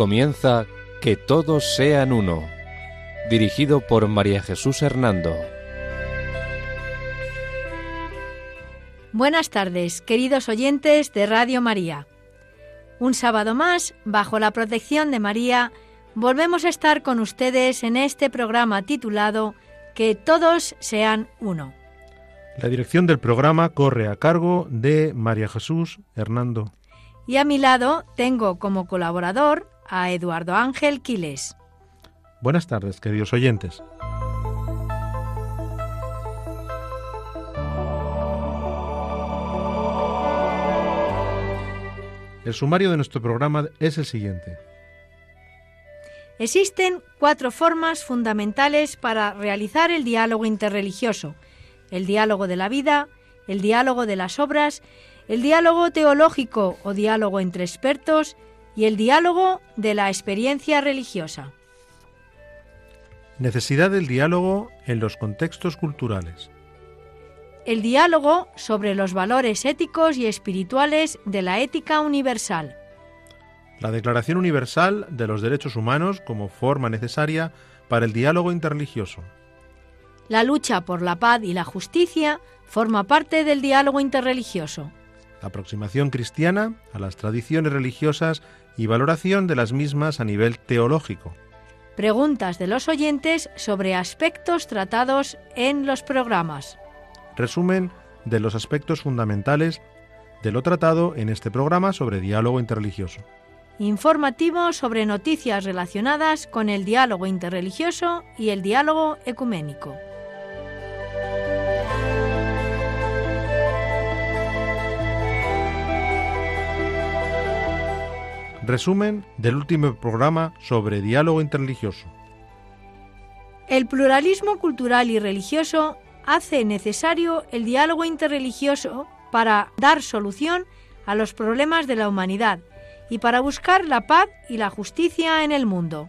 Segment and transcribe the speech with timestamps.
[0.00, 0.64] Comienza
[1.02, 2.48] Que todos sean uno,
[3.28, 5.36] dirigido por María Jesús Hernando.
[9.12, 12.06] Buenas tardes, queridos oyentes de Radio María.
[12.98, 15.70] Un sábado más, bajo la protección de María,
[16.14, 19.54] volvemos a estar con ustedes en este programa titulado
[19.94, 21.74] Que todos sean uno.
[22.56, 26.72] La dirección del programa corre a cargo de María Jesús Hernando.
[27.26, 31.56] Y a mi lado tengo como colaborador a Eduardo Ángel Quiles.
[32.40, 33.82] Buenas tardes, queridos oyentes.
[42.44, 44.56] El sumario de nuestro programa es el siguiente.
[46.38, 51.34] Existen cuatro formas fundamentales para realizar el diálogo interreligioso.
[51.90, 53.08] El diálogo de la vida,
[53.46, 54.82] el diálogo de las obras,
[55.28, 58.36] el diálogo teológico o diálogo entre expertos
[58.80, 61.52] y el diálogo de la experiencia religiosa.
[63.38, 66.50] Necesidad del diálogo en los contextos culturales.
[67.66, 72.74] El diálogo sobre los valores éticos y espirituales de la ética universal.
[73.80, 77.52] La Declaración Universal de los Derechos Humanos como forma necesaria
[77.88, 79.22] para el diálogo interreligioso.
[80.28, 84.90] La lucha por la paz y la justicia forma parte del diálogo interreligioso.
[85.42, 88.42] La aproximación cristiana a las tradiciones religiosas
[88.76, 91.34] y valoración de las mismas a nivel teológico.
[91.96, 96.78] Preguntas de los oyentes sobre aspectos tratados en los programas.
[97.36, 97.90] Resumen
[98.24, 99.80] de los aspectos fundamentales
[100.42, 103.20] de lo tratado en este programa sobre diálogo interreligioso.
[103.78, 109.96] Informativo sobre noticias relacionadas con el diálogo interreligioso y el diálogo ecuménico.
[118.70, 122.06] Resumen del último programa sobre diálogo interreligioso.
[123.66, 130.66] El pluralismo cultural y religioso hace necesario el diálogo interreligioso para dar solución
[131.04, 132.60] a los problemas de la humanidad
[133.08, 136.08] y para buscar la paz y la justicia en el mundo.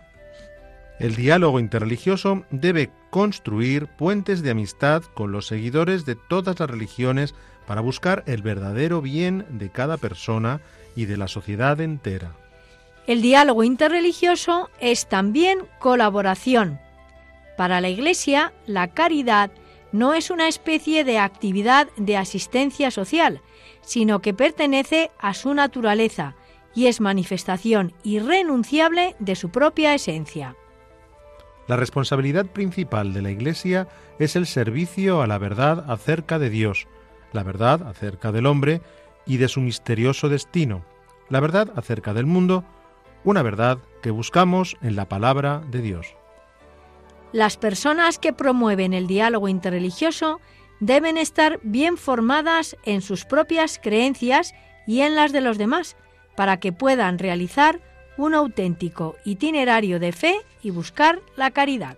[0.99, 7.33] El diálogo interreligioso debe construir puentes de amistad con los seguidores de todas las religiones
[7.65, 10.61] para buscar el verdadero bien de cada persona
[10.95, 12.35] y de la sociedad entera.
[13.07, 16.79] El diálogo interreligioso es también colaboración.
[17.57, 19.51] Para la Iglesia, la caridad
[19.91, 23.41] no es una especie de actividad de asistencia social,
[23.81, 26.35] sino que pertenece a su naturaleza
[26.73, 30.55] y es manifestación irrenunciable de su propia esencia.
[31.67, 33.87] La responsabilidad principal de la Iglesia
[34.19, 36.87] es el servicio a la verdad acerca de Dios,
[37.33, 38.81] la verdad acerca del hombre
[39.25, 40.83] y de su misterioso destino,
[41.29, 42.65] la verdad acerca del mundo,
[43.23, 46.15] una verdad que buscamos en la palabra de Dios.
[47.31, 50.41] Las personas que promueven el diálogo interreligioso
[50.79, 54.53] deben estar bien formadas en sus propias creencias
[54.87, 55.95] y en las de los demás,
[56.35, 57.79] para que puedan realizar
[58.17, 61.97] un auténtico itinerario de fe y buscar la caridad.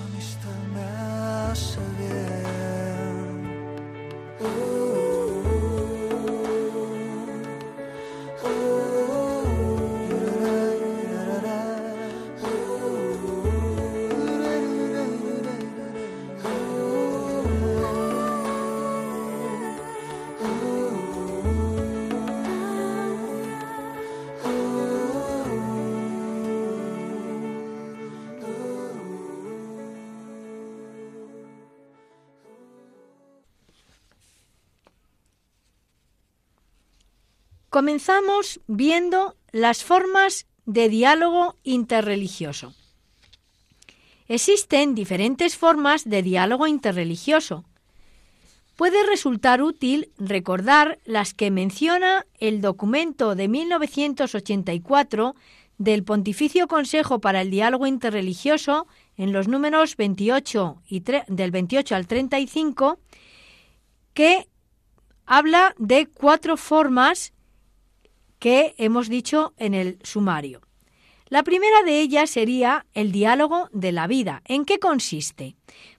[37.71, 42.73] Comenzamos viendo las formas de diálogo interreligioso.
[44.27, 47.63] Existen diferentes formas de diálogo interreligioso.
[48.75, 55.33] Puede resultar útil recordar las que menciona el documento de 1984
[55.77, 58.85] del Pontificio Consejo para el Diálogo Interreligioso
[59.15, 62.99] en los números 28 y del 28 al 35
[64.13, 64.49] que
[65.25, 67.31] habla de cuatro formas
[68.41, 70.61] que hemos dicho en el sumario.
[71.27, 74.41] La primera de ellas sería el diálogo de la vida.
[74.45, 75.55] ¿En qué consiste?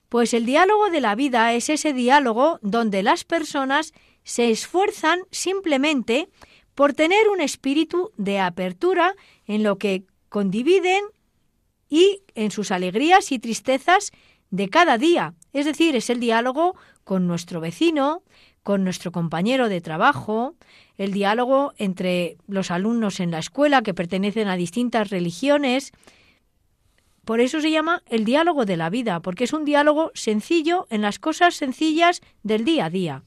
[0.09, 3.93] Pues el diálogo de la vida es ese diálogo donde las personas
[4.25, 6.27] se esfuerzan simplemente
[6.75, 9.15] por tener un espíritu de apertura
[9.47, 11.01] en lo que condividen
[11.87, 14.11] y en sus alegrías y tristezas
[14.49, 15.33] de cada día.
[15.53, 18.21] Es decir, es el diálogo con nuestro vecino,
[18.63, 20.55] con nuestro compañero de trabajo,
[20.97, 25.91] el diálogo entre los alumnos en la escuela que pertenecen a distintas religiones.
[27.25, 31.01] Por eso se llama el diálogo de la vida, porque es un diálogo sencillo en
[31.01, 33.23] las cosas sencillas del día a día.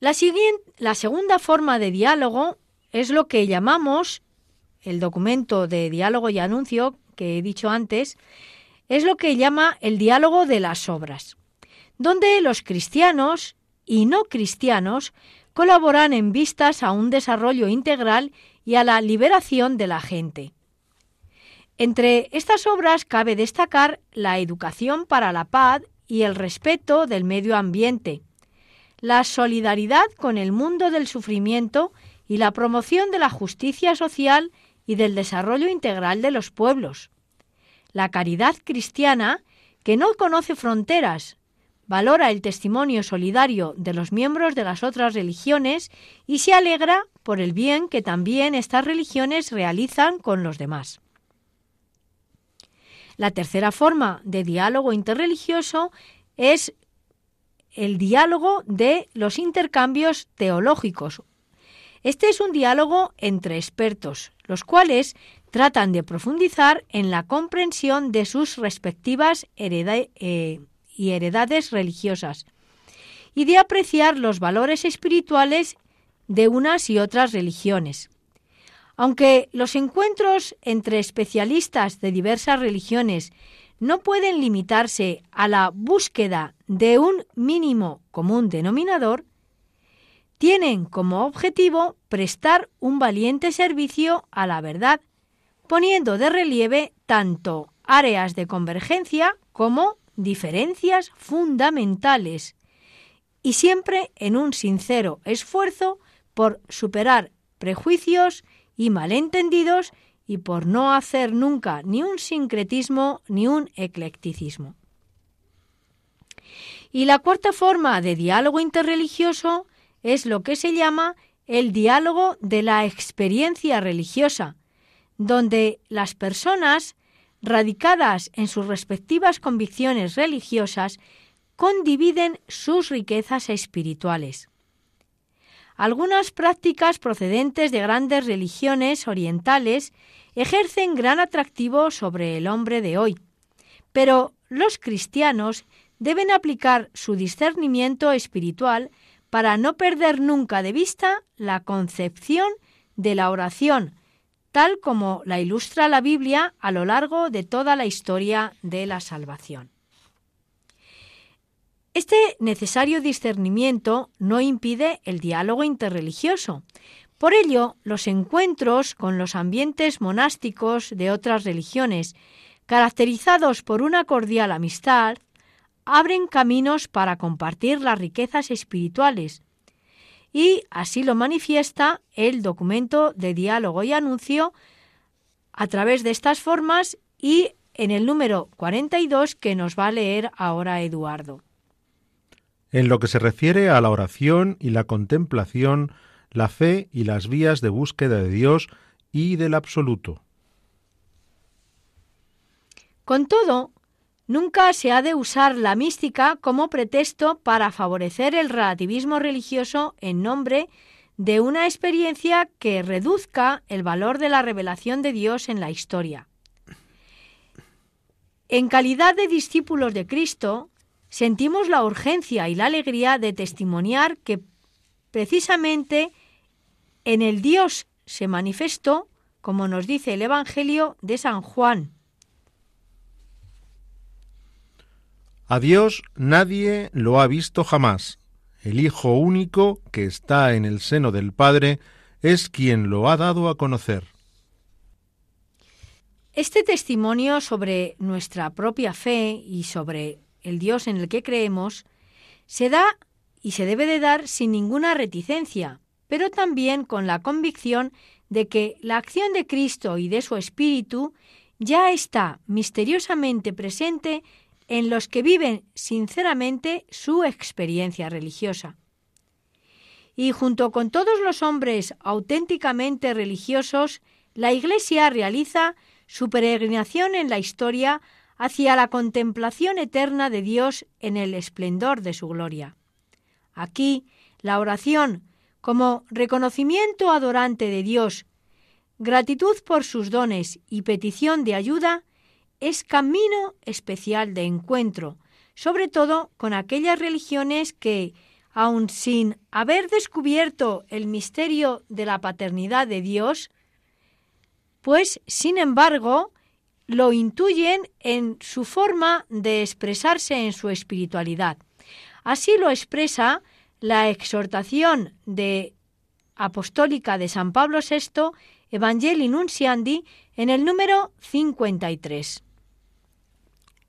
[0.00, 2.58] La, siguiente, la segunda forma de diálogo
[2.90, 4.22] es lo que llamamos
[4.82, 8.18] el documento de diálogo y anuncio que he dicho antes,
[8.88, 11.36] es lo que llama el diálogo de las obras,
[11.98, 15.12] donde los cristianos y no cristianos
[15.52, 18.32] colaboran en vistas a un desarrollo integral
[18.64, 20.52] y a la liberación de la gente.
[21.78, 27.56] Entre estas obras cabe destacar la educación para la paz y el respeto del medio
[27.56, 28.22] ambiente,
[29.00, 31.92] la solidaridad con el mundo del sufrimiento
[32.28, 34.52] y la promoción de la justicia social
[34.86, 37.10] y del desarrollo integral de los pueblos.
[37.96, 39.42] La caridad cristiana,
[39.82, 41.38] que no conoce fronteras,
[41.86, 45.90] valora el testimonio solidario de los miembros de las otras religiones
[46.26, 51.00] y se alegra por el bien que también estas religiones realizan con los demás.
[53.16, 55.90] La tercera forma de diálogo interreligioso
[56.36, 56.74] es
[57.72, 61.22] el diálogo de los intercambios teológicos.
[62.02, 65.16] Este es un diálogo entre expertos, los cuales
[65.56, 70.60] tratan de profundizar en la comprensión de sus respectivas eh,
[70.94, 72.44] y heredades religiosas
[73.34, 75.76] y de apreciar los valores espirituales
[76.28, 78.10] de unas y otras religiones.
[78.98, 83.32] Aunque los encuentros entre especialistas de diversas religiones
[83.80, 89.24] no pueden limitarse a la búsqueda de un mínimo común denominador,
[90.36, 95.00] tienen como objetivo prestar un valiente servicio a la verdad,
[95.66, 102.56] poniendo de relieve tanto áreas de convergencia como diferencias fundamentales,
[103.42, 106.00] y siempre en un sincero esfuerzo
[106.34, 108.44] por superar prejuicios
[108.76, 109.92] y malentendidos
[110.26, 114.74] y por no hacer nunca ni un sincretismo ni un eclecticismo.
[116.90, 119.66] Y la cuarta forma de diálogo interreligioso
[120.02, 121.14] es lo que se llama
[121.46, 124.56] el diálogo de la experiencia religiosa,
[125.18, 126.96] donde las personas,
[127.42, 130.98] radicadas en sus respectivas convicciones religiosas,
[131.56, 134.48] condividen sus riquezas espirituales.
[135.76, 139.92] Algunas prácticas procedentes de grandes religiones orientales
[140.34, 143.18] ejercen gran atractivo sobre el hombre de hoy,
[143.92, 145.64] pero los cristianos
[145.98, 148.90] deben aplicar su discernimiento espiritual
[149.30, 152.48] para no perder nunca de vista la concepción
[152.96, 153.94] de la oración,
[154.56, 159.00] tal como la ilustra la Biblia a lo largo de toda la historia de la
[159.00, 159.68] salvación.
[161.92, 166.62] Este necesario discernimiento no impide el diálogo interreligioso.
[167.18, 172.16] Por ello, los encuentros con los ambientes monásticos de otras religiones,
[172.64, 175.18] caracterizados por una cordial amistad,
[175.84, 179.42] abren caminos para compartir las riquezas espirituales.
[180.32, 184.52] Y así lo manifiesta el documento de diálogo y anuncio
[185.52, 190.30] a través de estas formas y en el número 42 que nos va a leer
[190.36, 191.42] ahora Eduardo.
[192.70, 195.92] En lo que se refiere a la oración y la contemplación,
[196.30, 198.68] la fe y las vías de búsqueda de Dios
[199.12, 200.22] y del absoluto.
[203.04, 203.70] Con todo,
[204.26, 210.22] nunca se ha de usar la mística como pretexto para favorecer el relativismo religioso en
[210.22, 210.68] nombre
[211.16, 216.28] de una experiencia que reduzca el valor de la revelación de Dios en la historia.
[218.48, 220.70] En calidad de discípulos de Cristo,
[221.08, 224.40] sentimos la urgencia y la alegría de testimoniar que
[225.10, 226.12] precisamente
[227.04, 229.08] en el Dios se manifestó,
[229.40, 231.95] como nos dice el Evangelio de San Juan.
[235.48, 238.18] A Dios nadie lo ha visto jamás.
[238.62, 241.78] El Hijo único que está en el seno del Padre
[242.20, 244.02] es quien lo ha dado a conocer.
[246.32, 251.86] Este testimonio sobre nuestra propia fe y sobre el Dios en el que creemos,
[252.46, 252.84] se da
[253.40, 257.92] y se debe de dar sin ninguna reticencia, pero también con la convicción
[258.28, 261.14] de que la acción de Cristo y de su Espíritu
[261.58, 264.22] ya está misteriosamente presente
[264.68, 268.76] en los que viven sinceramente su experiencia religiosa.
[270.16, 274.00] Y junto con todos los hombres auténticamente religiosos,
[274.34, 278.00] la Iglesia realiza su peregrinación en la historia
[278.38, 282.76] hacia la contemplación eterna de Dios en el esplendor de su gloria.
[283.54, 284.06] Aquí,
[284.40, 285.22] la oración,
[285.60, 288.26] como reconocimiento adorante de Dios,
[288.98, 292.04] gratitud por sus dones y petición de ayuda,
[292.60, 295.18] es camino especial de encuentro,
[295.54, 298.14] sobre todo con aquellas religiones que,
[298.52, 303.50] aun sin haber descubierto el misterio de la paternidad de Dios,
[304.80, 306.32] pues, sin embargo,
[306.86, 311.58] lo intuyen en su forma de expresarse en su espiritualidad.
[312.24, 313.42] Así lo expresa
[313.80, 315.74] la exhortación de
[316.34, 318.30] apostólica de San Pablo VI,
[318.70, 320.04] Evangelii Nunciandi,
[320.36, 322.45] en el número 53.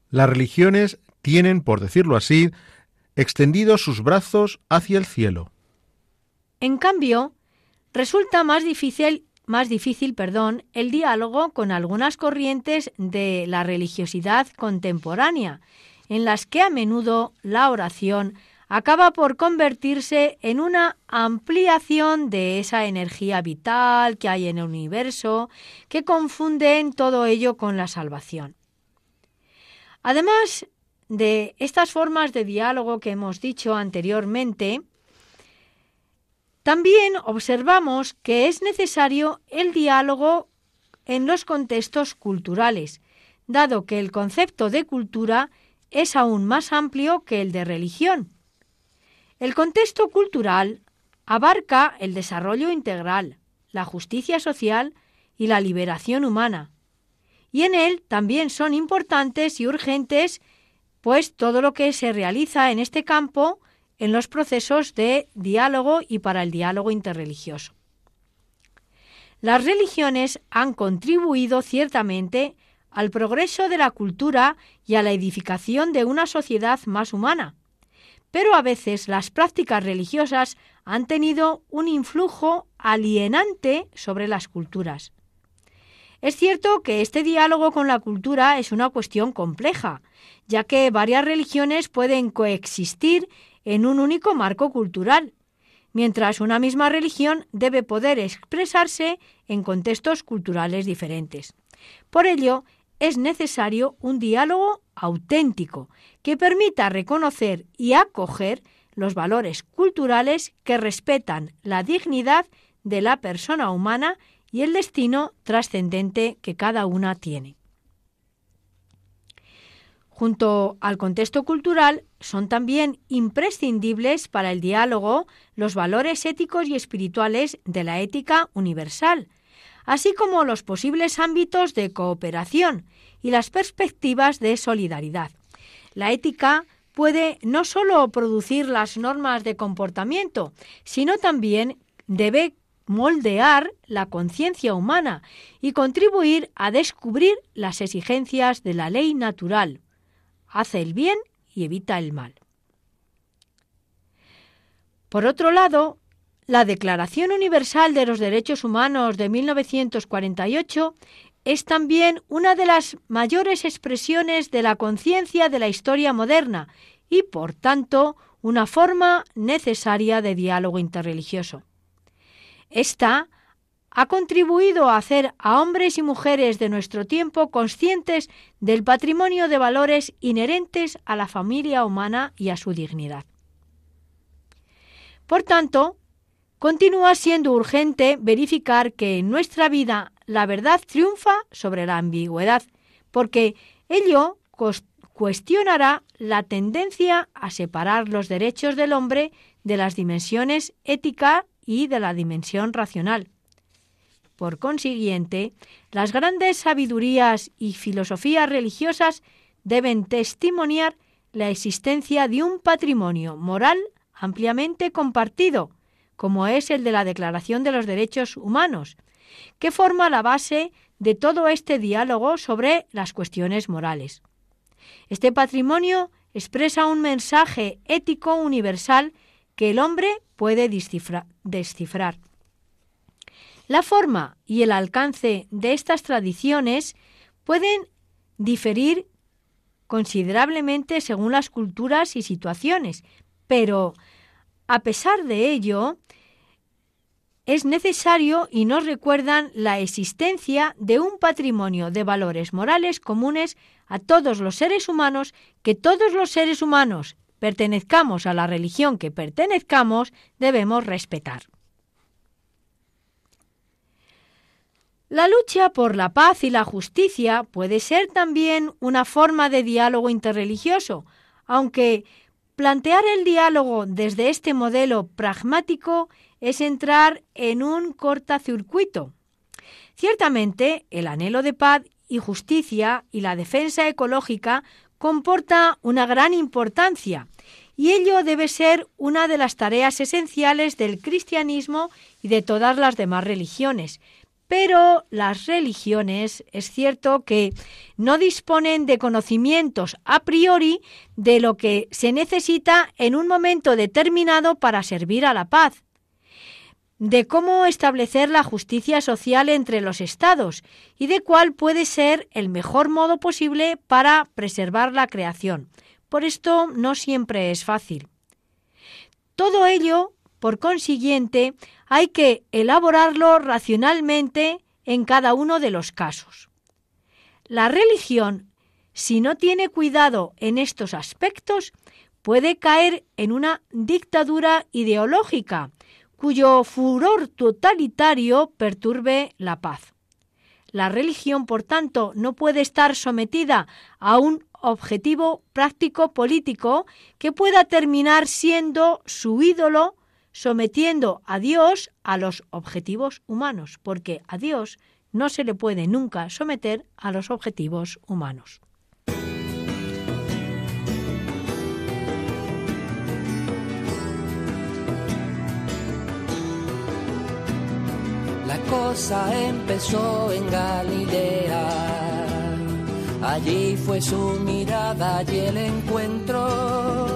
[0.09, 2.51] Las religiones tienen, por decirlo así,
[3.15, 5.51] extendidos sus brazos hacia el cielo.
[6.59, 7.33] En cambio,
[7.93, 15.61] resulta más difícil más difícil, perdón, el diálogo con algunas corrientes de la religiosidad contemporánea,
[16.09, 18.33] en las que a menudo la oración
[18.67, 25.49] acaba por convertirse en una ampliación de esa energía vital que hay en el universo,
[25.87, 28.56] que confunde en todo ello con la salvación.
[30.03, 30.67] Además
[31.09, 34.81] de estas formas de diálogo que hemos dicho anteriormente,
[36.63, 40.49] también observamos que es necesario el diálogo
[41.05, 43.01] en los contextos culturales,
[43.47, 45.49] dado que el concepto de cultura
[45.91, 48.33] es aún más amplio que el de religión.
[49.39, 50.81] El contexto cultural
[51.25, 53.37] abarca el desarrollo integral,
[53.71, 54.93] la justicia social
[55.37, 56.71] y la liberación humana.
[57.51, 60.41] Y en él también son importantes y urgentes
[61.01, 63.59] pues todo lo que se realiza en este campo
[63.97, 67.73] en los procesos de diálogo y para el diálogo interreligioso.
[69.41, 72.55] Las religiones han contribuido ciertamente
[72.89, 77.55] al progreso de la cultura y a la edificación de una sociedad más humana,
[78.31, 85.11] pero a veces las prácticas religiosas han tenido un influjo alienante sobre las culturas.
[86.21, 90.01] Es cierto que este diálogo con la cultura es una cuestión compleja,
[90.47, 93.29] ya que varias religiones pueden coexistir
[93.65, 95.33] en un único marco cultural,
[95.93, 101.53] mientras una misma religión debe poder expresarse en contextos culturales diferentes.
[102.09, 102.63] Por ello,
[102.99, 105.89] es necesario un diálogo auténtico
[106.23, 108.63] que permita reconocer y acoger
[108.95, 112.47] los valores culturales que respetan la dignidad
[112.83, 114.17] de la persona humana
[114.51, 117.55] y el destino trascendente que cada una tiene.
[120.09, 127.59] Junto al contexto cultural, son también imprescindibles para el diálogo los valores éticos y espirituales
[127.65, 129.27] de la ética universal,
[129.85, 132.85] así como los posibles ámbitos de cooperación
[133.21, 135.31] y las perspectivas de solidaridad.
[135.93, 140.51] La ética puede no sólo producir las normas de comportamiento,
[140.83, 141.77] sino también
[142.07, 142.55] debe
[142.87, 145.21] moldear la conciencia humana
[145.61, 149.81] y contribuir a descubrir las exigencias de la ley natural.
[150.47, 151.17] Hace el bien
[151.53, 152.35] y evita el mal.
[155.09, 155.99] Por otro lado,
[156.47, 160.95] la Declaración Universal de los Derechos Humanos de 1948
[161.45, 166.67] es también una de las mayores expresiones de la conciencia de la historia moderna
[167.09, 171.63] y, por tanto, una forma necesaria de diálogo interreligioso.
[172.69, 173.29] Esta
[173.89, 179.57] ha contribuido a hacer a hombres y mujeres de nuestro tiempo conscientes del patrimonio de
[179.57, 183.25] valores inherentes a la familia humana y a su dignidad.
[185.25, 185.97] Por tanto,
[186.59, 192.63] continúa siendo urgente verificar que en nuestra vida la verdad triunfa sobre la ambigüedad,
[193.11, 193.55] porque
[193.89, 194.37] ello
[195.13, 199.31] cuestionará la tendencia a separar los derechos del hombre
[199.63, 203.27] de las dimensiones ética y de la dimensión racional.
[204.37, 205.53] Por consiguiente,
[205.91, 209.21] las grandes sabidurías y filosofías religiosas
[209.63, 210.95] deben testimoniar
[211.33, 213.77] la existencia de un patrimonio moral
[214.13, 215.69] ampliamente compartido,
[216.15, 218.95] como es el de la Declaración de los Derechos Humanos,
[219.59, 224.23] que forma la base de todo este diálogo sobre las cuestiones morales.
[225.09, 229.13] Este patrimonio expresa un mensaje ético universal
[229.57, 232.19] que el hombre puede descifrar.
[233.67, 236.95] La forma y el alcance de estas tradiciones
[237.43, 237.81] pueden
[238.37, 239.07] diferir
[239.87, 243.03] considerablemente según las culturas y situaciones,
[243.47, 243.93] pero
[244.67, 245.97] a pesar de ello,
[247.47, 253.97] es necesario y nos recuerdan la existencia de un patrimonio de valores morales comunes a
[253.99, 260.13] todos los seres humanos que todos los seres humanos pertenezcamos a la religión que pertenezcamos,
[260.39, 261.43] debemos respetar.
[265.09, 270.09] La lucha por la paz y la justicia puede ser también una forma de diálogo
[270.09, 271.05] interreligioso,
[271.45, 272.03] aunque
[272.57, 276.09] plantear el diálogo desde este modelo pragmático
[276.41, 279.13] es entrar en un cortacircuito.
[279.95, 284.63] Ciertamente, el anhelo de paz y justicia y la defensa ecológica
[284.97, 287.27] comporta una gran importancia
[287.75, 292.97] y ello debe ser una de las tareas esenciales del cristianismo y de todas las
[292.97, 294.01] demás religiones.
[294.47, 297.53] Pero las religiones es cierto que
[297.97, 300.81] no disponen de conocimientos a priori
[301.15, 305.83] de lo que se necesita en un momento determinado para servir a la paz
[306.99, 310.63] de cómo establecer la justicia social entre los estados
[310.97, 315.69] y de cuál puede ser el mejor modo posible para preservar la creación.
[316.09, 318.07] Por esto no siempre es fácil.
[319.35, 321.53] Todo ello, por consiguiente,
[321.85, 326.49] hay que elaborarlo racionalmente en cada uno de los casos.
[327.45, 328.51] La religión,
[328.93, 331.71] si no tiene cuidado en estos aspectos,
[332.23, 335.71] puede caer en una dictadura ideológica,
[336.17, 339.93] cuyo furor totalitario perturbe la paz.
[340.71, 343.67] La religión, por tanto, no puede estar sometida
[343.99, 346.85] a un objetivo práctico político
[347.17, 349.95] que pueda terminar siendo su ídolo,
[350.33, 354.77] sometiendo a Dios a los objetivos humanos, porque a Dios
[355.11, 358.59] no se le puede nunca someter a los objetivos humanos.
[369.31, 371.67] Empezó en Galilea.
[373.21, 377.07] Allí fue su mirada y el encuentro.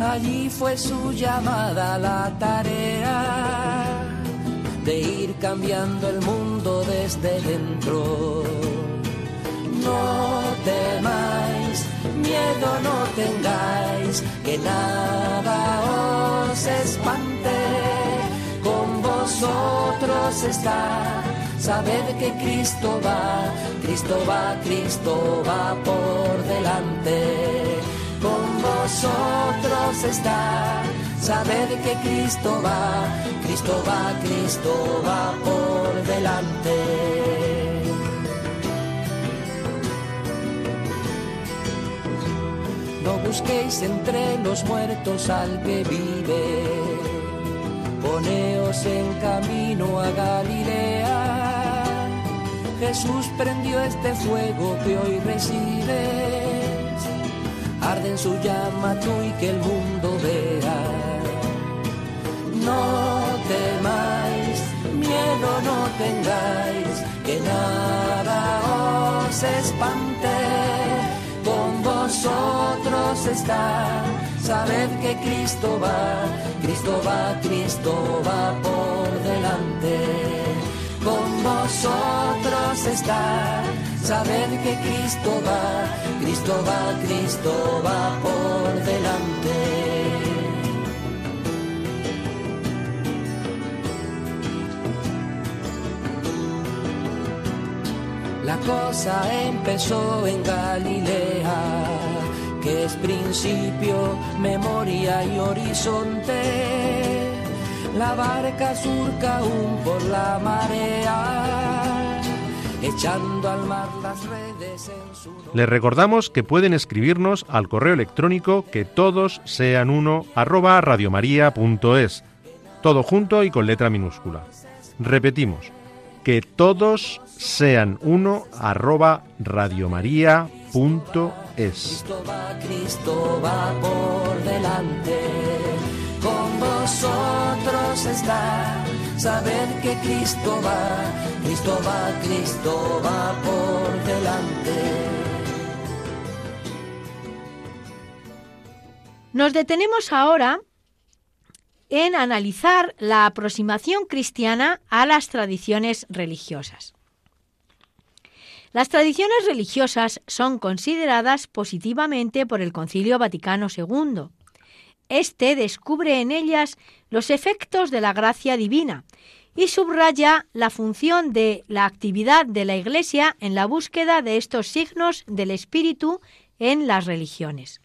[0.00, 3.84] Allí fue su llamada a la tarea
[4.84, 8.44] de ir cambiando el mundo desde dentro.
[9.82, 17.33] No temáis, miedo no tengáis, que nada os espante.
[20.42, 21.22] Está,
[21.58, 27.80] sabed que Cristo va, Cristo va, Cristo va por delante.
[28.20, 30.82] Con vosotros está,
[31.20, 33.06] sabed que Cristo va,
[33.44, 37.14] Cristo va, Cristo va por delante.
[43.04, 46.63] No busquéis entre los muertos al que vive,
[48.14, 51.14] poneos en camino a Galilea.
[52.78, 57.00] Jesús prendió este fuego que hoy recibes,
[57.80, 60.80] arde en su llama tú y que el mundo vea.
[62.68, 62.82] No
[63.52, 64.58] temáis,
[65.06, 66.94] miedo no tengáis,
[67.26, 68.38] que nada
[69.26, 70.36] os espante.
[71.48, 74.04] Con vosotros está,
[74.44, 76.26] sabed que Cristo va,
[76.60, 77.92] Cristo va, Cristo
[78.28, 79.96] va por delante.
[81.02, 83.62] Con vosotros está,
[84.02, 85.64] sabed que Cristo va,
[86.20, 89.58] Cristo va, Cristo va por delante.
[98.44, 99.14] La cosa
[99.48, 101.58] empezó en Galilea,
[102.64, 106.42] que es principio, memoria y horizonte.
[107.98, 112.22] La barca surca aún por la marea,
[112.82, 115.30] echando al mar las redes en su...
[115.52, 122.24] Les recordamos que pueden escribirnos al correo electrónico que todos sean uno arroba radiomaria.es,
[122.82, 124.42] todo junto y con letra minúscula.
[124.98, 125.70] Repetimos,
[126.24, 130.63] que todos sean uno arroba radiomaria.es.
[131.54, 135.20] Cristo va, Cristo va por delante.
[136.20, 138.84] Con vosotros está,
[139.16, 141.12] sabed que Cristo va,
[141.44, 144.74] Cristo va, Cristo va por delante.
[149.32, 150.58] Nos detenemos ahora
[151.88, 156.93] en analizar la aproximación cristiana a las tradiciones religiosas.
[158.74, 164.30] Las tradiciones religiosas son consideradas positivamente por el Concilio Vaticano II.
[165.08, 166.76] Este descubre en ellas
[167.08, 169.04] los efectos de la gracia divina
[169.54, 174.66] y subraya la función de la actividad de la Iglesia en la búsqueda de estos
[174.66, 176.20] signos del Espíritu
[176.58, 177.80] en las religiones.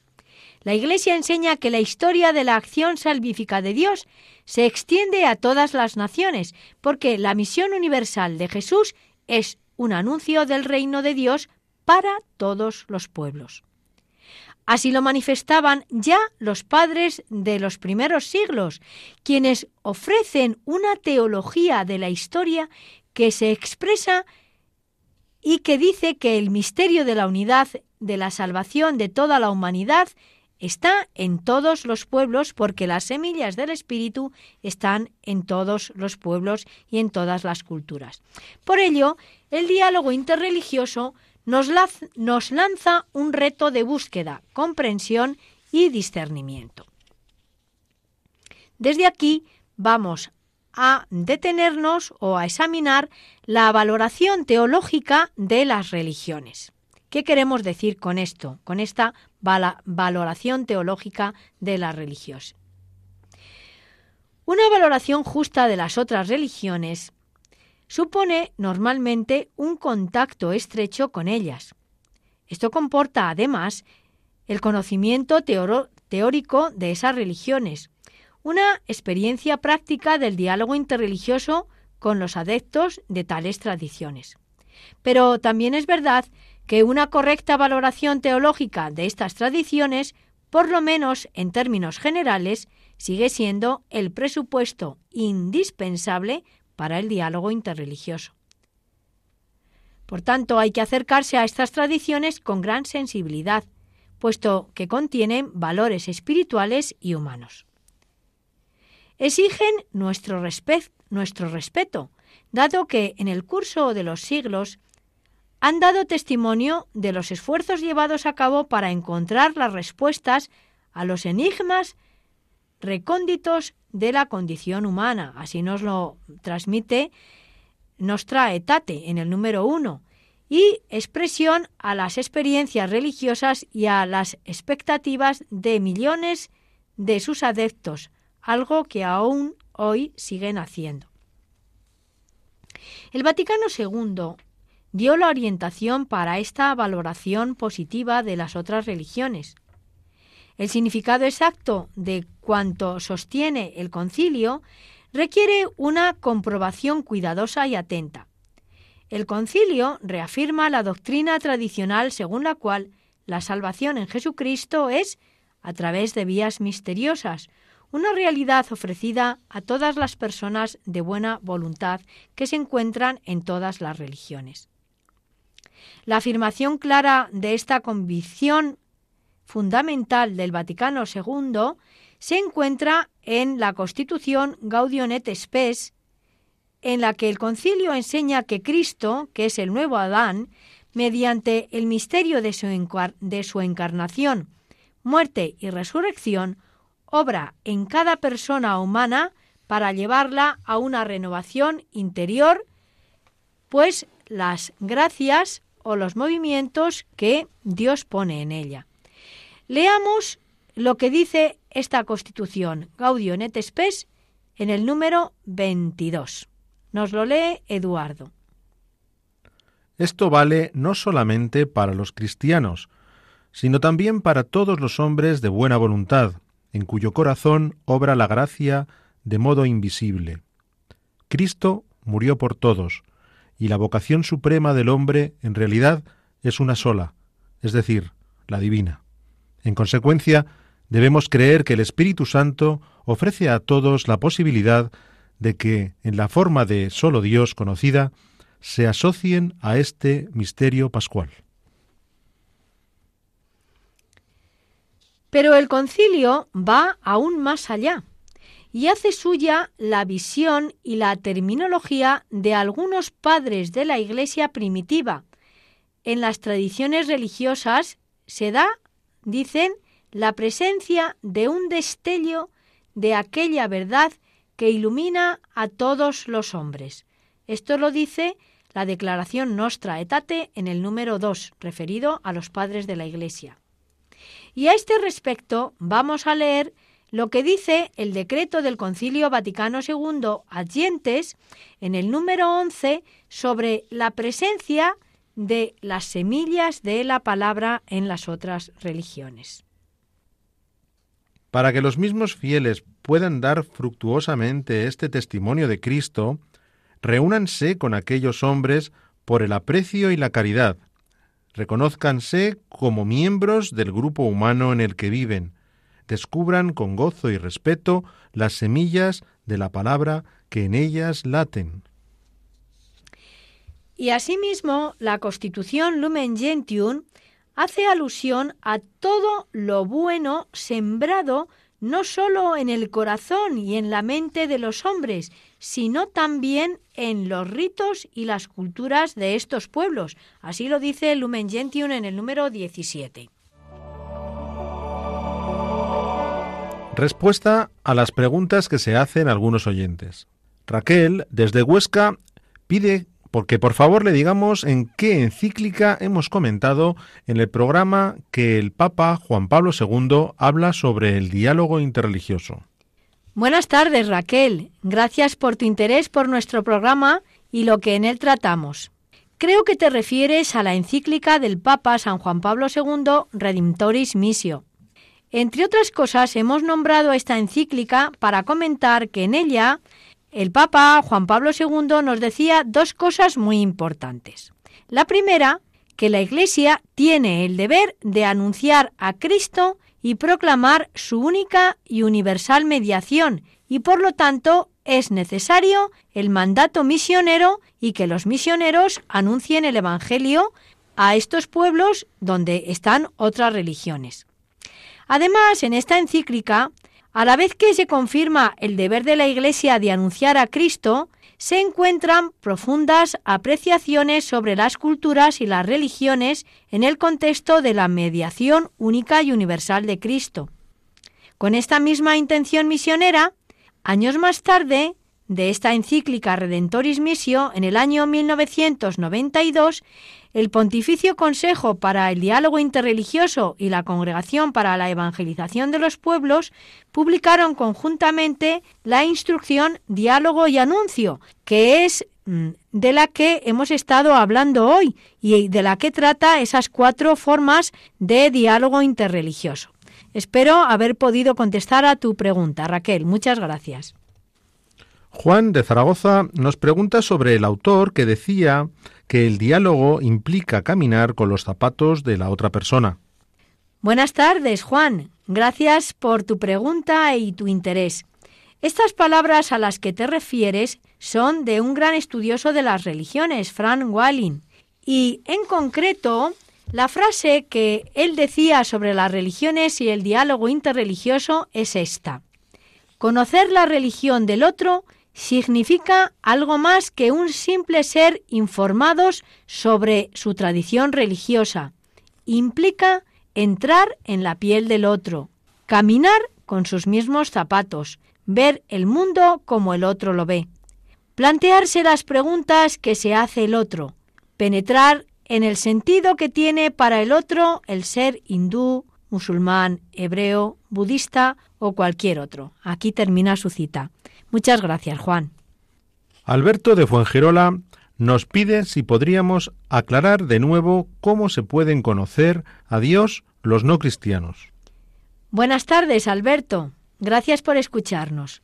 [0.63, 4.07] La Iglesia enseña que la historia de la acción salvífica de Dios
[4.45, 8.95] se extiende a todas las naciones, porque la misión universal de Jesús
[9.27, 11.47] es un anuncio del reino de Dios
[11.85, 13.63] para todos los pueblos.
[14.65, 18.81] Así lo manifestaban ya los padres de los primeros siglos,
[19.23, 22.69] quienes ofrecen una teología de la historia
[23.13, 24.25] que se expresa
[25.41, 27.69] y que dice que el misterio de la unidad
[28.01, 30.09] de la salvación de toda la humanidad
[30.59, 36.65] está en todos los pueblos porque las semillas del Espíritu están en todos los pueblos
[36.89, 38.21] y en todas las culturas.
[38.65, 39.17] Por ello,
[39.51, 41.13] el diálogo interreligioso
[41.45, 41.69] nos,
[42.15, 45.37] nos lanza un reto de búsqueda, comprensión
[45.71, 46.85] y discernimiento.
[48.77, 49.45] Desde aquí
[49.75, 50.31] vamos
[50.73, 53.09] a detenernos o a examinar
[53.43, 56.71] la valoración teológica de las religiones.
[57.09, 62.55] ¿Qué queremos decir con esto, con esta valoración teológica de las religiones?
[64.45, 67.13] Una valoración justa de las otras religiones
[67.87, 71.75] supone normalmente un contacto estrecho con ellas.
[72.47, 73.85] Esto comporta, además,
[74.47, 77.91] el conocimiento teórico de esas religiones,
[78.41, 81.67] una experiencia práctica del diálogo interreligioso
[81.99, 84.37] con los adeptos de tales tradiciones.
[85.03, 86.25] Pero también es verdad
[86.69, 90.13] que una correcta valoración teológica de estas tradiciones,
[90.51, 96.43] por lo menos en términos generales, sigue siendo el presupuesto indispensable
[96.75, 98.35] para el diálogo interreligioso.
[100.05, 103.63] Por tanto, hay que acercarse a estas tradiciones con gran sensibilidad,
[104.19, 107.65] puesto que contienen valores espirituales y humanos.
[109.17, 110.43] Exigen nuestro,
[111.09, 112.11] nuestro respeto,
[112.51, 114.77] dado que en el curso de los siglos
[115.59, 120.49] han dado testimonio de los esfuerzos llevados a cabo para encontrar las respuestas
[120.93, 121.95] a los enigmas
[122.79, 125.33] recónditos de la condición humana.
[125.35, 127.11] Así nos lo transmite
[127.97, 130.01] Nostra Etate en el número uno,
[130.49, 136.49] y expresión a las experiencias religiosas y a las expectativas de millones
[136.97, 138.09] de sus adeptos,
[138.41, 141.07] algo que aún hoy siguen haciendo.
[143.11, 144.43] El Vaticano II
[144.91, 149.55] dio la orientación para esta valoración positiva de las otras religiones.
[150.57, 154.61] El significado exacto de cuanto sostiene el concilio
[155.13, 158.27] requiere una comprobación cuidadosa y atenta.
[159.09, 162.91] El concilio reafirma la doctrina tradicional según la cual
[163.25, 165.17] la salvación en Jesucristo es
[165.61, 167.49] a través de vías misteriosas,
[167.91, 172.01] una realidad ofrecida a todas las personas de buena voluntad
[172.35, 174.69] que se encuentran en todas las religiones.
[176.05, 178.77] La afirmación clara de esta convicción
[179.45, 181.77] fundamental del Vaticano II
[182.19, 185.93] se encuentra en la Constitución Gaudium et Spes,
[186.81, 190.49] en la que el concilio enseña que Cristo, que es el nuevo Adán,
[190.93, 192.67] mediante el misterio de su,
[193.19, 194.49] de su encarnación,
[195.03, 196.57] muerte y resurrección,
[197.05, 199.33] obra en cada persona humana
[199.67, 202.65] para llevarla a una renovación interior,
[203.67, 208.85] pues las gracias o los movimientos que Dios pone en ella.
[209.67, 210.39] Leamos
[210.75, 214.07] lo que dice esta Constitución, Gaudium et Spes,
[214.55, 216.47] en el número 22.
[216.91, 218.31] Nos lo lee Eduardo.
[219.97, 222.87] Esto vale no solamente para los cristianos,
[223.51, 226.33] sino también para todos los hombres de buena voluntad,
[226.71, 228.87] en cuyo corazón obra la gracia
[229.23, 230.43] de modo invisible.
[231.29, 233.01] Cristo murió por todos,
[233.59, 236.03] y la vocación suprema del hombre en realidad
[236.41, 237.13] es una sola,
[237.61, 238.13] es decir,
[238.47, 239.01] la divina.
[239.63, 240.45] En consecuencia,
[240.87, 244.91] debemos creer que el Espíritu Santo ofrece a todos la posibilidad
[245.39, 248.13] de que, en la forma de solo Dios conocida,
[248.61, 251.29] se asocien a este misterio pascual.
[255.29, 258.03] Pero el concilio va aún más allá
[258.71, 265.23] y hace suya la visión y la terminología de algunos padres de la Iglesia primitiva.
[266.03, 268.67] En las tradiciones religiosas se da,
[269.23, 269.71] dicen,
[270.11, 272.49] la presencia de un destello
[272.95, 274.11] de aquella verdad
[274.55, 277.05] que ilumina a todos los hombres.
[277.47, 278.37] Esto lo dice
[278.73, 283.59] la declaración Nostra Etate en el número 2, referido a los padres de la Iglesia.
[284.53, 286.73] Y a este respecto vamos a leer
[287.11, 291.37] lo que dice el decreto del Concilio Vaticano II Adyentes
[291.81, 294.95] en el número 11 sobre la presencia
[295.35, 299.63] de las semillas de la palabra en las otras religiones.
[301.51, 306.39] Para que los mismos fieles puedan dar fructuosamente este testimonio de Cristo,
[307.01, 308.91] reúnanse con aquellos hombres
[309.25, 310.77] por el aprecio y la caridad,
[311.53, 315.53] reconózcanse como miembros del grupo humano en el que viven,
[316.09, 321.83] descubran con gozo y respeto las semillas de la palabra que en ellas laten.
[323.95, 327.03] Y asimismo, la Constitución Lumen Gentium
[327.55, 331.47] hace alusión a todo lo bueno sembrado
[331.81, 337.29] no solo en el corazón y en la mente de los hombres, sino también en
[337.29, 340.17] los ritos y las culturas de estos pueblos.
[340.41, 343.29] Así lo dice Lumen Gentium en el número 17.
[346.95, 350.27] Respuesta a las preguntas que se hacen algunos oyentes.
[350.67, 352.17] Raquel, desde Huesca,
[352.67, 356.95] pide porque por favor le digamos en qué encíclica hemos comentado
[357.27, 362.63] en el programa que el Papa Juan Pablo II habla sobre el diálogo interreligioso.
[363.35, 364.71] Buenas tardes, Raquel.
[364.81, 367.21] Gracias por tu interés por nuestro programa
[367.51, 368.91] y lo que en él tratamos.
[369.37, 374.65] Creo que te refieres a la encíclica del Papa San Juan Pablo II Redemptoris Missio,
[375.31, 379.79] entre otras cosas, hemos nombrado esta encíclica para comentar que en ella
[380.31, 384.53] el Papa Juan Pablo II nos decía dos cosas muy importantes.
[384.87, 385.61] La primera,
[385.95, 392.03] que la Iglesia tiene el deber de anunciar a Cristo y proclamar su única y
[392.03, 399.01] universal mediación, y por lo tanto es necesario el mandato misionero y que los misioneros
[399.07, 400.53] anuncien el Evangelio
[400.95, 404.25] a estos pueblos donde están otras religiones.
[405.09, 406.71] Además, en esta encíclica,
[407.13, 411.09] a la vez que se confirma el deber de la Iglesia de anunciar a Cristo,
[411.39, 417.87] se encuentran profundas apreciaciones sobre las culturas y las religiones en el contexto de la
[417.87, 420.49] mediación única y universal de Cristo.
[421.39, 423.33] Con esta misma intención misionera,
[423.83, 424.93] años más tarde,
[425.29, 429.83] de esta encíclica Redentoris Missio, en el año 1992,
[430.33, 435.97] el Pontificio Consejo para el Diálogo Interreligioso y la Congregación para la Evangelización de los
[435.97, 436.51] Pueblos
[436.91, 444.15] publicaron conjuntamente la instrucción Diálogo y Anuncio, que es mm, de la que hemos estado
[444.15, 449.69] hablando hoy y de la que trata esas cuatro formas de diálogo interreligioso.
[450.15, 453.05] Espero haber podido contestar a tu pregunta, Raquel.
[453.05, 453.93] Muchas gracias.
[455.21, 458.69] Juan de Zaragoza nos pregunta sobre el autor que decía
[459.05, 462.99] que el diálogo implica caminar con los zapatos de la otra persona.
[463.81, 465.11] Buenas tardes, Juan.
[465.27, 468.05] Gracias por tu pregunta y tu interés.
[468.61, 473.51] Estas palabras a las que te refieres son de un gran estudioso de las religiones,
[473.51, 474.39] Frank Walling,
[474.85, 476.31] y en concreto
[476.71, 482.21] la frase que él decía sobre las religiones y el diálogo interreligioso es esta.
[482.97, 484.85] Conocer la religión del otro
[485.19, 491.73] significa algo más que un simple ser informados sobre su tradición religiosa.
[492.25, 493.03] Implica
[493.35, 495.29] entrar en la piel del otro,
[495.65, 500.47] caminar con sus mismos zapatos, ver el mundo como el otro lo ve,
[501.15, 503.95] plantearse las preguntas que se hace el otro,
[504.37, 511.35] penetrar en el sentido que tiene para el otro el ser hindú, musulmán, hebreo, budista
[511.57, 512.53] o cualquier otro.
[512.63, 513.91] Aquí termina su cita.
[514.31, 515.31] Muchas gracias, Juan.
[516.23, 517.59] Alberto de Fuengirola
[517.97, 523.79] nos pide si podríamos aclarar de nuevo cómo se pueden conocer a Dios los no
[523.79, 524.49] cristianos.
[525.31, 526.71] Buenas tardes, Alberto.
[526.99, 528.41] Gracias por escucharnos.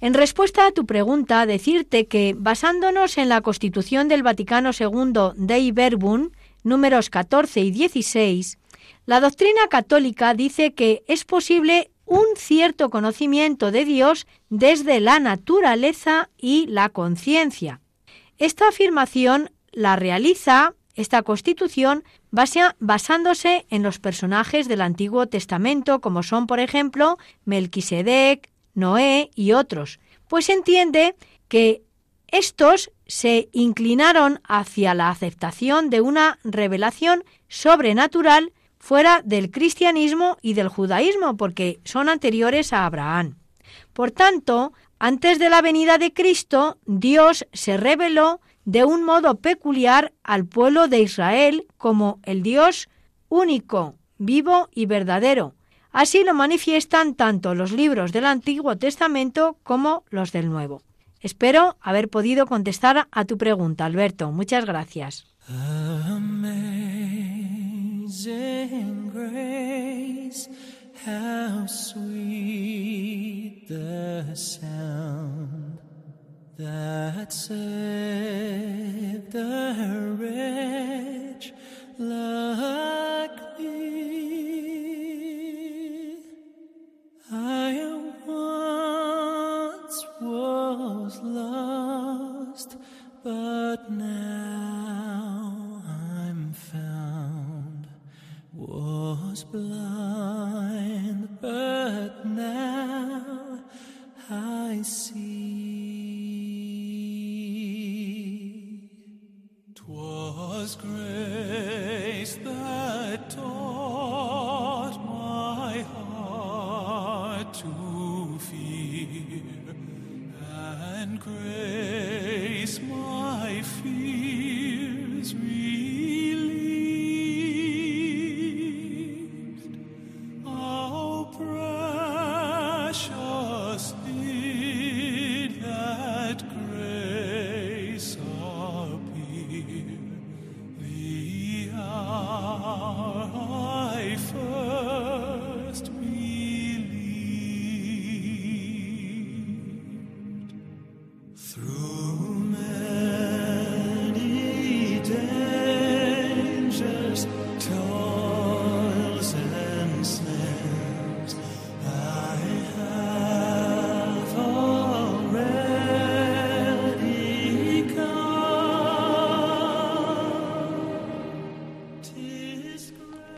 [0.00, 5.72] En respuesta a tu pregunta, decirte que, basándonos en la Constitución del Vaticano II Dei
[5.72, 6.30] Verbum,
[6.62, 8.58] números 14 y 16,
[9.06, 16.30] la doctrina católica dice que es posible un cierto conocimiento de Dios desde la naturaleza
[16.38, 17.80] y la conciencia.
[18.38, 26.46] Esta afirmación la realiza esta constitución basándose en los personajes del Antiguo Testamento, como son,
[26.46, 31.16] por ejemplo, Melquisedec, Noé y otros, pues entiende
[31.48, 31.82] que
[32.28, 38.52] estos se inclinaron hacia la aceptación de una revelación sobrenatural
[38.86, 43.34] fuera del cristianismo y del judaísmo, porque son anteriores a Abraham.
[43.92, 50.12] Por tanto, antes de la venida de Cristo, Dios se reveló de un modo peculiar
[50.22, 52.88] al pueblo de Israel como el Dios
[53.28, 55.56] único, vivo y verdadero.
[55.90, 60.82] Así lo manifiestan tanto los libros del Antiguo Testamento como los del Nuevo.
[61.20, 64.30] Espero haber podido contestar a tu pregunta, Alberto.
[64.30, 65.26] Muchas gracias.
[68.06, 70.48] Amazing grace,
[71.04, 75.78] how sweet the sound
[76.56, 81.52] that saved a wretch
[81.98, 83.66] like me.
[87.32, 87.74] I
[88.24, 92.76] once was lost,
[93.24, 94.65] but now
[99.06, 103.60] was blind, but now
[104.28, 105.36] I see.
[109.76, 111.25] Twas grace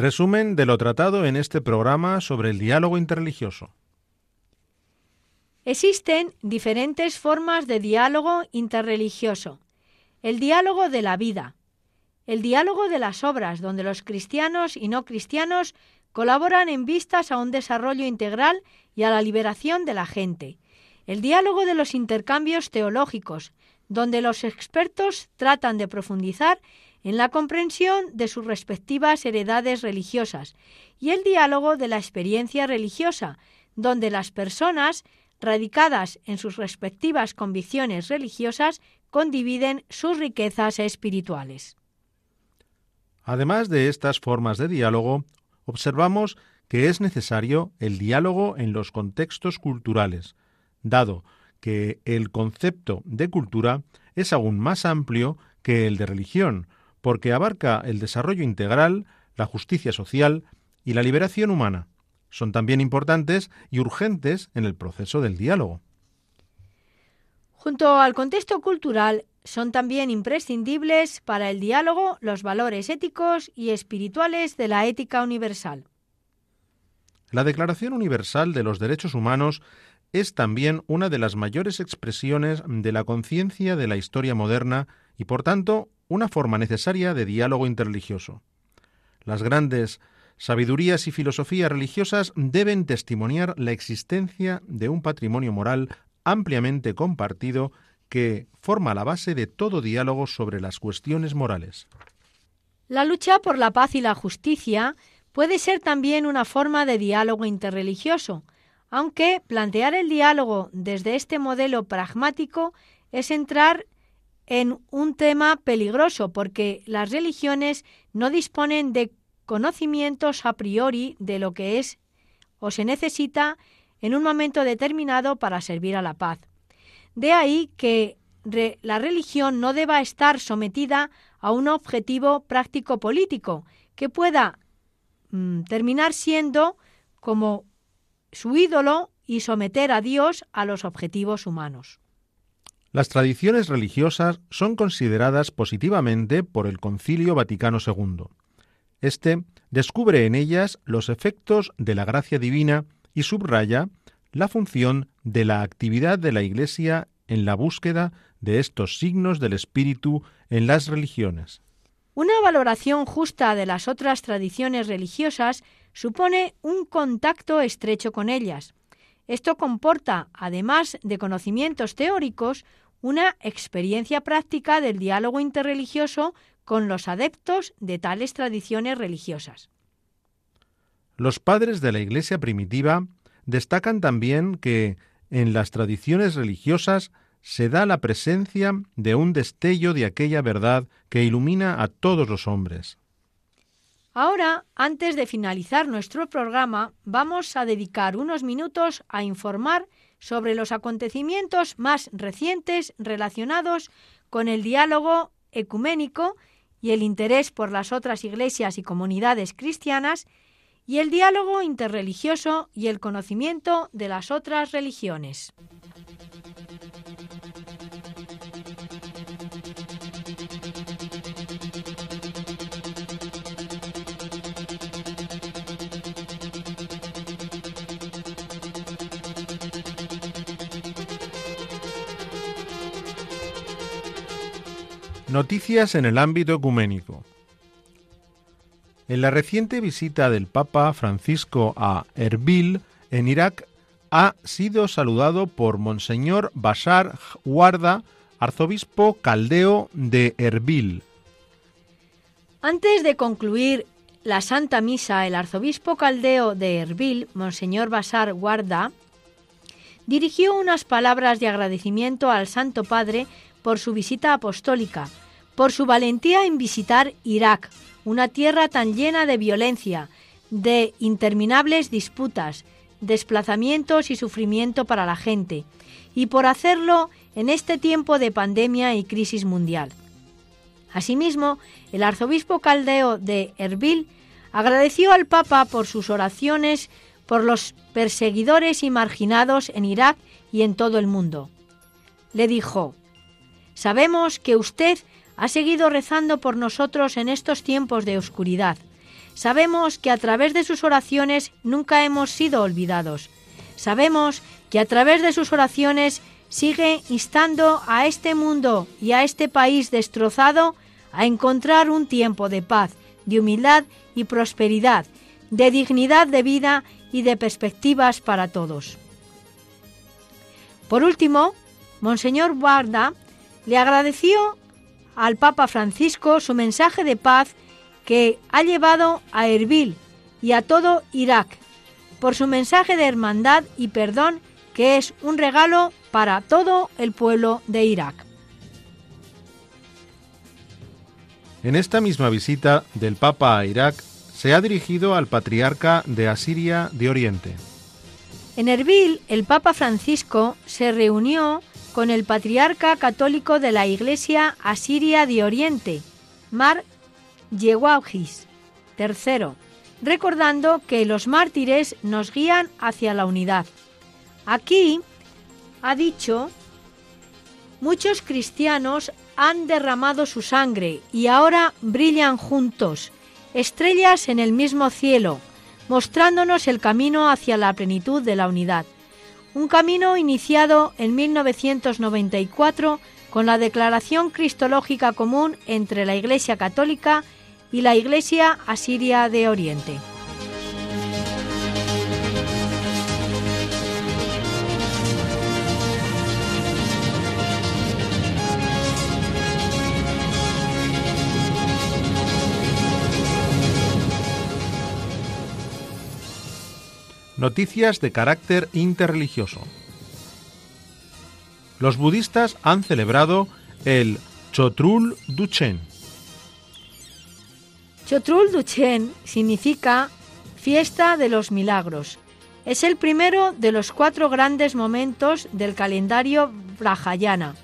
[0.00, 3.74] Resumen de lo tratado en este programa sobre el diálogo interreligioso.
[5.66, 9.60] Existen diferentes formas de diálogo interreligioso.
[10.22, 11.54] El diálogo de la vida,
[12.26, 15.74] el diálogo de las obras, donde los cristianos y no cristianos
[16.12, 18.62] colaboran en vistas a un desarrollo integral
[18.96, 20.56] y a la liberación de la gente.
[21.06, 23.52] El diálogo de los intercambios teológicos,
[23.90, 26.58] donde los expertos tratan de profundizar
[27.02, 30.54] en la comprensión de sus respectivas heredades religiosas
[30.98, 33.38] y el diálogo de la experiencia religiosa,
[33.76, 35.04] donde las personas,
[35.40, 38.80] radicadas en sus respectivas convicciones religiosas,
[39.10, 41.76] condividen sus riquezas espirituales.
[43.22, 45.24] Además de estas formas de diálogo,
[45.64, 46.36] observamos
[46.68, 50.36] que es necesario el diálogo en los contextos culturales,
[50.82, 51.24] dado
[51.60, 53.82] que el concepto de cultura
[54.14, 56.68] es aún más amplio que el de religión,
[57.00, 60.44] porque abarca el desarrollo integral, la justicia social
[60.84, 61.88] y la liberación humana.
[62.30, 65.80] Son también importantes y urgentes en el proceso del diálogo.
[67.52, 74.56] Junto al contexto cultural, son también imprescindibles para el diálogo los valores éticos y espirituales
[74.56, 75.84] de la ética universal.
[77.30, 79.62] La Declaración Universal de los Derechos Humanos
[80.12, 85.24] es también una de las mayores expresiones de la conciencia de la historia moderna y,
[85.24, 88.42] por tanto, una forma necesaria de diálogo interreligioso.
[89.24, 90.00] Las grandes
[90.36, 95.88] sabidurías y filosofías religiosas deben testimoniar la existencia de un patrimonio moral
[96.24, 97.70] ampliamente compartido
[98.08, 101.86] que forma la base de todo diálogo sobre las cuestiones morales.
[102.88, 104.96] La lucha por la paz y la justicia
[105.30, 108.42] puede ser también una forma de diálogo interreligioso,
[108.90, 112.74] aunque plantear el diálogo desde este modelo pragmático
[113.12, 113.86] es entrar
[114.50, 119.12] en un tema peligroso porque las religiones no disponen de
[119.46, 121.98] conocimientos a priori de lo que es
[122.58, 123.56] o se necesita
[124.00, 126.40] en un momento determinado para servir a la paz.
[127.14, 128.18] De ahí que
[128.82, 134.58] la religión no deba estar sometida a un objetivo práctico político que pueda
[135.30, 136.76] mm, terminar siendo
[137.20, 137.66] como
[138.32, 142.00] su ídolo y someter a Dios a los objetivos humanos.
[142.92, 148.24] Las tradiciones religiosas son consideradas positivamente por el Concilio Vaticano II.
[149.00, 152.84] Este descubre en ellas los efectos de la gracia divina
[153.14, 153.88] y subraya
[154.32, 159.52] la función de la actividad de la Iglesia en la búsqueda de estos signos del
[159.52, 161.62] Espíritu en las religiones.
[162.14, 165.62] Una valoración justa de las otras tradiciones religiosas
[165.92, 168.74] supone un contacto estrecho con ellas,
[169.30, 172.64] esto comporta, además de conocimientos teóricos,
[173.00, 179.70] una experiencia práctica del diálogo interreligioso con los adeptos de tales tradiciones religiosas.
[181.16, 183.06] Los padres de la Iglesia primitiva
[183.46, 184.96] destacan también que
[185.30, 191.22] en las tradiciones religiosas se da la presencia de un destello de aquella verdad que
[191.22, 192.98] ilumina a todos los hombres.
[194.12, 199.86] Ahora, antes de finalizar nuestro programa, vamos a dedicar unos minutos a informar
[200.18, 203.90] sobre los acontecimientos más recientes relacionados
[204.28, 206.36] con el diálogo ecuménico
[206.80, 210.26] y el interés por las otras iglesias y comunidades cristianas
[210.86, 215.52] y el diálogo interreligioso y el conocimiento de las otras religiones.
[235.30, 237.22] Noticias en el ámbito ecuménico.
[239.08, 242.80] En la reciente visita del Papa Francisco a Erbil,
[243.12, 243.68] en Irak,
[244.10, 248.02] ha sido saludado por Monseñor Bashar Guarda,
[248.40, 251.04] arzobispo caldeo de Erbil.
[252.60, 253.86] Antes de concluir
[254.24, 258.90] la Santa Misa, el arzobispo caldeo de Erbil, Monseñor Bashar Guarda,
[260.06, 263.28] dirigió unas palabras de agradecimiento al Santo Padre
[263.62, 265.08] por su visita apostólica,
[265.54, 267.70] por su valentía en visitar Irak,
[268.04, 270.08] una tierra tan llena de violencia,
[270.50, 272.64] de interminables disputas,
[273.00, 275.64] desplazamientos y sufrimiento para la gente,
[276.14, 279.90] y por hacerlo en este tiempo de pandemia y crisis mundial.
[280.92, 281.58] Asimismo,
[281.92, 284.08] el arzobispo caldeo de Erbil
[284.52, 286.90] agradeció al Papa por sus oraciones
[287.26, 290.16] por los perseguidores y marginados en Irak
[290.50, 291.48] y en todo el mundo.
[292.32, 292.96] Le dijo,
[293.80, 294.98] Sabemos que usted
[295.38, 298.76] ha seguido rezando por nosotros en estos tiempos de oscuridad.
[299.32, 303.30] Sabemos que a través de sus oraciones nunca hemos sido olvidados.
[303.76, 306.20] Sabemos que a través de sus oraciones
[306.50, 310.74] sigue instando a este mundo y a este país destrozado
[311.10, 312.90] a encontrar un tiempo de paz,
[313.24, 315.06] de humildad y prosperidad,
[315.50, 318.98] de dignidad de vida y de perspectivas para todos.
[320.90, 321.54] Por último,
[322.02, 323.14] Monseñor Guarda
[323.66, 324.56] le agradeció
[325.16, 327.54] al Papa Francisco su mensaje de paz
[328.04, 329.96] que ha llevado a Erbil
[330.42, 331.46] y a todo Irak,
[332.18, 334.40] por su mensaje de hermandad y perdón
[334.74, 338.14] que es un regalo para todo el pueblo de Irak.
[341.62, 343.94] En esta misma visita del Papa a Irak
[344.34, 347.69] se ha dirigido al patriarca de Asiria de Oriente.
[348.60, 351.62] En Erbil, el Papa Francisco se reunió
[351.94, 356.02] con el patriarca católico de la Iglesia Asiria de Oriente,
[356.50, 356.84] Mar
[357.50, 358.46] Yewagis
[358.98, 359.54] III,
[360.02, 363.64] recordando que los mártires nos guían hacia la unidad.
[364.44, 365.00] Aquí
[365.80, 366.50] ha dicho,
[367.80, 373.10] muchos cristianos han derramado su sangre y ahora brillan juntos,
[373.54, 375.40] estrellas en el mismo cielo,
[375.90, 378.86] mostrándonos el camino hacia la plenitud de la unidad.
[379.54, 387.24] Un camino iniciado en 1994 con la Declaración Cristológica Común entre la Iglesia Católica
[387.72, 389.98] y la Iglesia Asiria de Oriente.
[407.40, 409.62] Noticias de carácter interreligioso.
[411.78, 413.48] Los budistas han celebrado
[413.86, 414.18] el
[414.52, 415.80] Chotrul Duchen.
[418.06, 420.10] Chotrul Duchen significa
[420.56, 422.18] fiesta de los milagros.
[422.66, 427.54] Es el primero de los cuatro grandes momentos del calendario Brahayana.